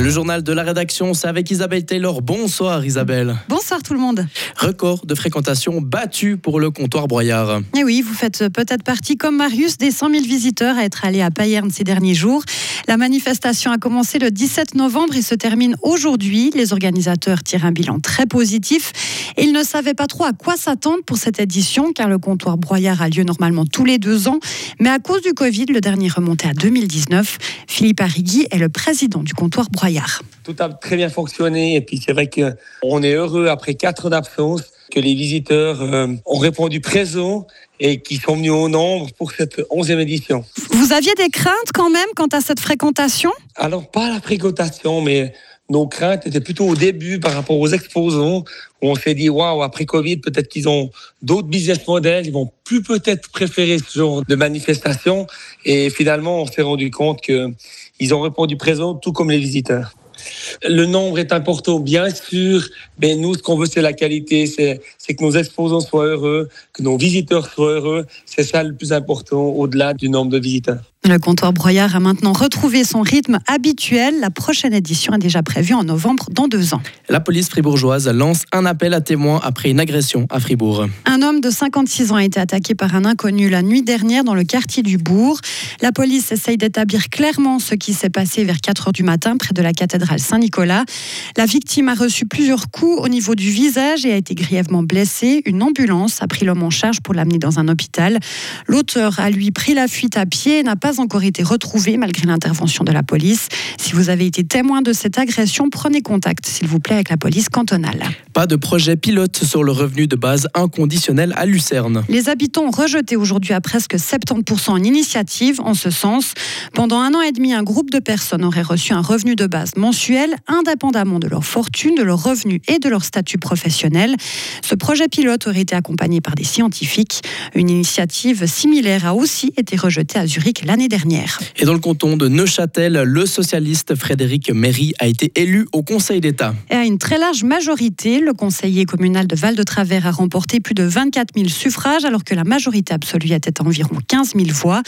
Le 0.00 0.10
journal 0.10 0.44
de 0.44 0.52
la 0.52 0.62
rédaction, 0.62 1.12
c'est 1.12 1.26
avec 1.26 1.50
Isabelle 1.50 1.84
Taylor. 1.84 2.22
Bonsoir 2.22 2.84
Isabelle. 2.84 3.34
Bonsoir 3.48 3.82
tout 3.82 3.94
le 3.94 3.98
monde. 3.98 4.24
Record 4.56 5.04
de 5.04 5.14
fréquentation 5.16 5.80
battu 5.80 6.36
pour 6.36 6.60
le 6.60 6.70
comptoir 6.70 7.08
Broyard. 7.08 7.62
Et 7.76 7.82
oui, 7.82 8.00
vous 8.00 8.14
faites 8.14 8.48
peut-être 8.48 8.84
partie, 8.84 9.16
comme 9.16 9.36
Marius, 9.36 9.76
des 9.76 9.90
100 9.90 10.10
000 10.10 10.22
visiteurs 10.22 10.78
à 10.78 10.84
être 10.84 11.04
allés 11.04 11.20
à 11.20 11.32
Payerne 11.32 11.70
ces 11.70 11.82
derniers 11.82 12.14
jours. 12.14 12.44
La 12.86 12.96
manifestation 12.96 13.70
a 13.70 13.78
commencé 13.78 14.18
le 14.18 14.30
17 14.30 14.74
novembre 14.74 15.16
et 15.16 15.22
se 15.22 15.34
termine 15.34 15.76
aujourd'hui. 15.82 16.50
Les 16.54 16.72
organisateurs 16.72 17.42
tirent 17.42 17.64
un 17.64 17.72
bilan 17.72 18.00
très 18.00 18.26
positif. 18.26 18.92
Ils 19.36 19.52
ne 19.52 19.62
savaient 19.62 19.94
pas 19.94 20.06
trop 20.06 20.24
à 20.24 20.32
quoi 20.32 20.56
s'attendre 20.56 21.02
pour 21.04 21.16
cette 21.16 21.40
édition, 21.40 21.92
car 21.92 22.08
le 22.08 22.18
comptoir 22.18 22.56
Broyard 22.56 23.02
a 23.02 23.08
lieu 23.08 23.24
normalement 23.24 23.64
tous 23.66 23.84
les 23.84 23.98
deux 23.98 24.28
ans. 24.28 24.38
Mais 24.80 24.90
à 24.90 24.98
cause 24.98 25.22
du 25.22 25.32
Covid, 25.32 25.66
le 25.66 25.80
dernier 25.80 26.08
remonté 26.08 26.48
à 26.48 26.54
2019. 26.54 27.38
Philippe 27.66 28.00
Arrigui 28.00 28.46
est 28.50 28.58
le 28.58 28.68
président 28.68 29.22
du 29.22 29.34
comptoir 29.34 29.68
Broyard. 29.70 30.22
Tout 30.44 30.56
a 30.60 30.68
très 30.68 30.96
bien 30.96 31.08
fonctionné 31.08 31.76
et 31.76 31.80
puis 31.80 32.00
c'est 32.04 32.12
vrai 32.12 32.30
qu'on 32.30 33.02
est 33.02 33.14
heureux 33.14 33.48
après 33.48 33.74
quatre 33.74 34.10
d'absence 34.10 34.62
que 34.90 35.00
les 35.00 35.14
visiteurs 35.14 35.82
euh, 35.82 36.08
ont 36.26 36.38
répondu 36.38 36.80
présent 36.80 37.46
et 37.80 38.00
qui 38.00 38.16
sont 38.16 38.36
venus 38.36 38.52
au 38.52 38.68
nombre 38.68 39.08
pour 39.16 39.32
cette 39.32 39.60
onzième 39.70 40.00
édition. 40.00 40.44
Vous 40.70 40.92
aviez 40.92 41.14
des 41.14 41.28
craintes 41.28 41.72
quand 41.74 41.90
même 41.90 42.08
quant 42.16 42.26
à 42.32 42.40
cette 42.40 42.60
fréquentation? 42.60 43.30
Alors 43.56 43.88
pas 43.90 44.08
la 44.08 44.20
fréquentation, 44.20 45.00
mais 45.00 45.32
nos 45.70 45.86
craintes 45.86 46.26
étaient 46.26 46.40
plutôt 46.40 46.66
au 46.66 46.74
début 46.74 47.20
par 47.20 47.34
rapport 47.34 47.58
aux 47.58 47.68
exposants, 47.68 48.44
où 48.80 48.88
on 48.88 48.94
s'est 48.94 49.14
dit, 49.14 49.28
waouh, 49.28 49.62
après 49.62 49.84
Covid, 49.84 50.16
peut-être 50.18 50.48
qu'ils 50.48 50.68
ont 50.68 50.90
d'autres 51.20 51.48
business 51.48 51.86
models, 51.86 52.26
ils 52.26 52.32
vont 52.32 52.50
plus 52.64 52.82
peut-être 52.82 53.28
préférer 53.30 53.78
ce 53.78 53.98
genre 53.98 54.24
de 54.24 54.34
manifestation. 54.34 55.26
Et 55.64 55.90
finalement, 55.90 56.42
on 56.42 56.46
s'est 56.46 56.62
rendu 56.62 56.90
compte 56.90 57.20
qu'ils 57.20 58.14
ont 58.14 58.20
répondu 58.20 58.56
présent, 58.56 58.94
tout 58.94 59.12
comme 59.12 59.30
les 59.30 59.38
visiteurs. 59.38 59.92
Le 60.66 60.86
nombre 60.86 61.18
est 61.18 61.32
important, 61.32 61.80
bien 61.80 62.10
sûr, 62.10 62.66
mais 63.00 63.14
nous, 63.14 63.34
ce 63.34 63.42
qu'on 63.42 63.56
veut, 63.56 63.66
c'est 63.66 63.82
la 63.82 63.92
qualité, 63.92 64.46
c'est 64.46 65.14
que 65.14 65.22
nos 65.22 65.32
exposants 65.32 65.80
soient 65.80 66.06
heureux, 66.06 66.48
que 66.72 66.82
nos 66.82 66.96
visiteurs 66.96 67.50
soient 67.52 67.72
heureux. 67.72 68.06
C'est 68.26 68.42
ça 68.42 68.62
le 68.62 68.74
plus 68.74 68.92
important, 68.92 69.40
au-delà 69.40 69.94
du 69.94 70.08
nombre 70.08 70.30
de 70.30 70.38
visiteurs. 70.38 70.82
Le 71.04 71.18
comptoir 71.18 71.52
Broyard 71.52 71.96
a 71.96 72.00
maintenant 72.00 72.32
retrouvé 72.32 72.84
son 72.84 73.00
rythme 73.00 73.38
habituel. 73.46 74.20
La 74.20 74.30
prochaine 74.30 74.74
édition 74.74 75.14
est 75.14 75.18
déjà 75.18 75.42
prévue 75.42 75.72
en 75.72 75.84
novembre 75.84 76.26
dans 76.30 76.48
deux 76.48 76.74
ans. 76.74 76.82
La 77.08 77.20
police 77.20 77.48
fribourgeoise 77.48 78.08
lance 78.08 78.42
un 78.52 78.66
appel 78.66 78.92
à 78.92 79.00
témoins 79.00 79.40
après 79.42 79.70
une 79.70 79.80
agression 79.80 80.26
à 80.28 80.38
Fribourg. 80.38 80.86
Un 81.06 81.22
homme 81.22 81.40
de 81.40 81.48
56 81.50 82.12
ans 82.12 82.16
a 82.16 82.24
été 82.24 82.38
attaqué 82.38 82.74
par 82.74 82.94
un 82.94 83.06
inconnu 83.06 83.48
la 83.48 83.62
nuit 83.62 83.82
dernière 83.82 84.22
dans 84.22 84.34
le 84.34 84.44
quartier 84.44 84.82
du 84.82 84.98
Bourg. 84.98 85.40
La 85.80 85.92
police 85.92 86.30
essaye 86.32 86.58
d'établir 86.58 87.08
clairement 87.08 87.58
ce 87.58 87.74
qui 87.74 87.94
s'est 87.94 88.10
passé 88.10 88.44
vers 88.44 88.60
4 88.60 88.88
heures 88.88 88.92
du 88.92 89.04
matin 89.04 89.36
près 89.38 89.54
de 89.54 89.62
la 89.62 89.72
cathédrale 89.72 90.18
Saint-Nicolas. 90.18 90.84
La 91.38 91.46
victime 91.46 91.88
a 91.88 91.94
reçu 91.94 92.26
plusieurs 92.26 92.70
coups 92.70 93.00
au 93.00 93.08
niveau 93.08 93.34
du 93.34 93.50
visage 93.50 94.04
et 94.04 94.12
a 94.12 94.16
été 94.16 94.34
grièvement 94.34 94.82
blessée. 94.82 95.42
Une 95.46 95.62
ambulance 95.62 96.20
a 96.22 96.26
pris 96.26 96.44
l'homme 96.44 96.64
en 96.64 96.70
charge 96.70 97.00
pour 97.00 97.14
l'amener 97.14 97.38
dans 97.38 97.58
un 97.58 97.68
hôpital. 97.68 98.18
L'auteur 98.66 99.20
a 99.20 99.30
lui 99.30 99.52
pris 99.52 99.72
la 99.72 99.88
fuite 99.88 100.18
à 100.18 100.26
pied 100.26 100.58
et 100.58 100.62
n'a 100.62 100.76
pas 100.76 100.87
encore 100.96 101.22
été 101.22 101.42
retrouvé 101.42 101.98
malgré 101.98 102.26
l'intervention 102.26 102.84
de 102.84 102.92
la 102.92 103.02
police. 103.02 103.48
Si 103.78 103.92
vous 103.92 104.08
avez 104.08 104.24
été 104.24 104.44
témoin 104.44 104.80
de 104.80 104.94
cette 104.94 105.18
agression, 105.18 105.68
prenez 105.68 106.00
contact, 106.00 106.46
s'il 106.46 106.66
vous 106.66 106.80
plaît, 106.80 106.94
avec 106.94 107.10
la 107.10 107.18
police 107.18 107.50
cantonale. 107.50 108.02
Pas 108.32 108.46
de 108.46 108.56
projet 108.56 108.96
pilote 108.96 109.44
sur 109.44 109.62
le 109.62 109.72
revenu 109.72 110.06
de 110.06 110.16
base 110.16 110.48
inconditionnel 110.54 111.34
à 111.36 111.44
Lucerne. 111.44 112.04
Les 112.08 112.28
habitants 112.28 112.64
ont 112.64 112.70
rejeté 112.70 113.16
aujourd'hui 113.16 113.52
à 113.52 113.60
presque 113.60 113.96
70% 113.96 114.78
une 114.78 114.86
initiative 114.86 115.60
en 115.60 115.74
ce 115.74 115.90
sens. 115.90 116.32
Pendant 116.72 117.00
un 117.00 117.12
an 117.14 117.20
et 117.20 117.32
demi, 117.32 117.52
un 117.52 117.62
groupe 117.62 117.90
de 117.90 117.98
personnes 117.98 118.44
aurait 118.44 118.62
reçu 118.62 118.92
un 118.92 119.02
revenu 119.02 119.36
de 119.36 119.46
base 119.46 119.76
mensuel, 119.76 120.36
indépendamment 120.46 121.18
de 121.18 121.28
leur 121.28 121.44
fortune, 121.44 121.94
de 121.96 122.02
leur 122.02 122.22
revenu 122.22 122.62
et 122.68 122.78
de 122.78 122.88
leur 122.88 123.04
statut 123.04 123.38
professionnel. 123.38 124.16
Ce 124.62 124.74
projet 124.74 125.08
pilote 125.08 125.46
aurait 125.46 125.60
été 125.60 125.74
accompagné 125.74 126.20
par 126.20 126.34
des 126.34 126.44
scientifiques. 126.44 127.22
Une 127.54 127.68
initiative 127.68 128.46
similaire 128.46 129.06
a 129.06 129.14
aussi 129.14 129.52
été 129.56 129.76
rejetée 129.76 130.18
à 130.18 130.26
Zurich 130.26 130.64
l'année 130.64 130.77
dernière. 130.86 131.40
Et 131.56 131.64
dans 131.64 131.72
le 131.72 131.80
canton 131.80 132.16
de 132.16 132.28
Neuchâtel, 132.28 133.02
le 133.02 133.26
socialiste 133.26 133.96
Frédéric 133.96 134.52
Méry 134.52 134.94
a 135.00 135.08
été 135.08 135.32
élu 135.34 135.66
au 135.72 135.82
Conseil 135.82 136.20
d'État. 136.20 136.54
Et 136.70 136.74
à 136.74 136.84
une 136.84 136.98
très 136.98 137.18
large 137.18 137.42
majorité, 137.42 138.20
le 138.20 138.34
conseiller 138.34 138.84
communal 138.84 139.26
de 139.26 139.34
Val-de-Travers 139.34 140.06
a 140.06 140.12
remporté 140.12 140.60
plus 140.60 140.74
de 140.74 140.84
24 140.84 141.34
000 141.34 141.48
suffrages, 141.48 142.04
alors 142.04 142.22
que 142.22 142.34
la 142.34 142.44
majorité 142.44 142.94
absolue 142.94 143.32
était 143.32 143.60
à 143.60 143.64
environ 143.64 143.96
15 144.06 144.34
000 144.36 144.46
voix. 144.52 144.82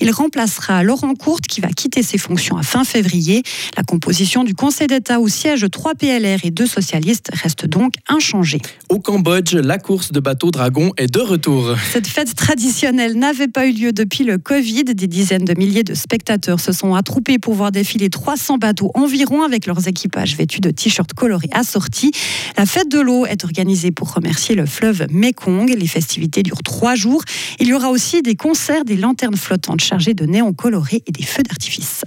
Il 0.00 0.10
remplacera 0.12 0.82
Laurent 0.82 1.14
Courte, 1.14 1.46
qui 1.46 1.60
va 1.60 1.68
quitter 1.68 2.02
ses 2.02 2.16
fonctions 2.16 2.56
à 2.56 2.62
fin 2.62 2.84
février. 2.84 3.42
La 3.76 3.82
composition 3.82 4.44
du 4.44 4.54
Conseil 4.54 4.86
d'État 4.86 5.18
où 5.20 5.28
siègent 5.28 5.68
3 5.68 5.94
PLR 5.96 6.44
et 6.44 6.50
2 6.50 6.66
socialistes 6.66 7.30
reste 7.32 7.66
donc 7.66 7.94
inchangée. 8.08 8.60
Au 8.88 9.00
Cambodge, 9.00 9.54
la 9.54 9.78
course 9.78 10.12
de 10.12 10.20
bateau 10.20 10.52
dragon 10.52 10.92
est 10.96 11.12
de 11.12 11.20
retour. 11.20 11.74
Cette 11.92 12.06
fête 12.06 12.34
traditionnelle 12.36 13.14
n'avait 13.18 13.48
pas 13.48 13.66
eu 13.66 13.72
lieu 13.72 13.92
depuis 13.92 14.22
le 14.22 14.38
Covid. 14.38 14.84
Des 14.84 15.06
dizaines 15.06 15.33
de 15.42 15.54
milliers 15.58 15.82
de 15.82 15.94
spectateurs 15.94 16.60
se 16.60 16.72
sont 16.72 16.94
attroupés 16.94 17.38
pour 17.38 17.54
voir 17.54 17.72
défiler 17.72 18.10
300 18.10 18.58
bateaux 18.58 18.90
environ 18.94 19.42
avec 19.42 19.66
leurs 19.66 19.88
équipages 19.88 20.36
vêtus 20.36 20.60
de 20.60 20.70
t-shirts 20.70 21.14
colorés 21.14 21.48
assortis. 21.52 22.12
La 22.56 22.66
fête 22.66 22.90
de 22.90 23.00
l'eau 23.00 23.26
est 23.26 23.44
organisée 23.44 23.90
pour 23.90 24.12
remercier 24.12 24.54
le 24.54 24.66
fleuve 24.66 25.06
Mekong. 25.10 25.74
Les 25.76 25.86
festivités 25.86 26.42
durent 26.42 26.62
trois 26.62 26.94
jours. 26.94 27.22
Il 27.58 27.66
y 27.66 27.72
aura 27.72 27.90
aussi 27.90 28.22
des 28.22 28.36
concerts, 28.36 28.84
des 28.84 28.96
lanternes 28.96 29.36
flottantes 29.36 29.80
chargées 29.80 30.14
de 30.14 30.26
néons 30.26 30.52
colorés 30.52 31.02
et 31.06 31.12
des 31.12 31.24
feux 31.24 31.42
d'artifice. 31.42 32.04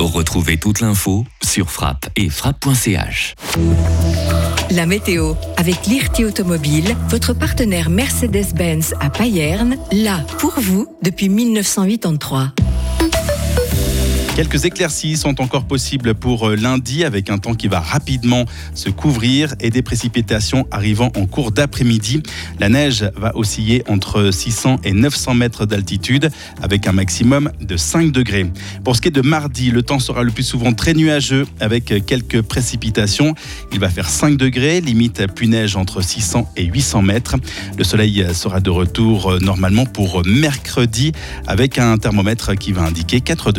Retrouvez 0.00 0.58
toute 0.58 0.80
l'info 0.80 1.24
sur 1.42 1.70
frappe 1.70 2.08
et 2.16 2.28
frappe.ch. 2.28 3.34
La 4.70 4.86
météo 4.86 5.34
avec 5.56 5.86
l'IRT 5.86 6.24
Automobile, 6.26 6.96
votre 7.08 7.32
partenaire 7.32 7.90
Mercedes-Benz 7.90 8.94
à 9.00 9.10
Payerne, 9.10 9.76
là 9.92 10.20
pour 10.38 10.54
vous 10.58 10.86
depuis 11.02 11.28
1983. 11.28 12.52
Quelques 14.38 14.66
éclaircies 14.66 15.16
sont 15.16 15.40
encore 15.40 15.64
possibles 15.64 16.14
pour 16.14 16.50
euh, 16.50 16.54
lundi 16.54 17.02
avec 17.02 17.28
un 17.28 17.38
temps 17.38 17.56
qui 17.56 17.66
va 17.66 17.80
rapidement 17.80 18.44
se 18.72 18.88
couvrir 18.88 19.56
et 19.58 19.70
des 19.70 19.82
précipitations 19.82 20.64
arrivant 20.70 21.10
en 21.16 21.26
cours 21.26 21.50
d'après-midi. 21.50 22.22
La 22.60 22.68
neige 22.68 23.10
va 23.16 23.36
osciller 23.36 23.82
entre 23.88 24.30
600 24.30 24.76
et 24.84 24.92
900 24.92 25.34
mètres 25.34 25.66
d'altitude 25.66 26.30
avec 26.62 26.86
un 26.86 26.92
maximum 26.92 27.50
de 27.60 27.76
5 27.76 28.12
degrés. 28.12 28.46
Pour 28.84 28.94
ce 28.94 29.00
qui 29.00 29.08
est 29.08 29.10
de 29.10 29.22
mardi, 29.22 29.72
le 29.72 29.82
temps 29.82 29.98
sera 29.98 30.22
le 30.22 30.30
plus 30.30 30.44
souvent 30.44 30.72
très 30.72 30.94
nuageux 30.94 31.44
avec 31.58 31.86
quelques 32.06 32.42
précipitations. 32.42 33.34
Il 33.72 33.80
va 33.80 33.90
faire 33.90 34.08
5 34.08 34.36
degrés, 34.36 34.80
limite 34.80 35.26
plus 35.34 35.48
neige 35.48 35.74
entre 35.74 36.00
600 36.00 36.48
et 36.56 36.64
800 36.64 37.02
mètres. 37.02 37.34
Le 37.76 37.82
soleil 37.82 38.24
sera 38.34 38.60
de 38.60 38.70
retour 38.70 39.32
euh, 39.32 39.38
normalement 39.40 39.84
pour 39.84 40.22
mercredi 40.24 41.10
avec 41.48 41.76
un 41.78 41.98
thermomètre 41.98 42.56
qui 42.56 42.70
va 42.70 42.82
indiquer 42.82 43.20
4 43.20 43.50
degrés. 43.50 43.56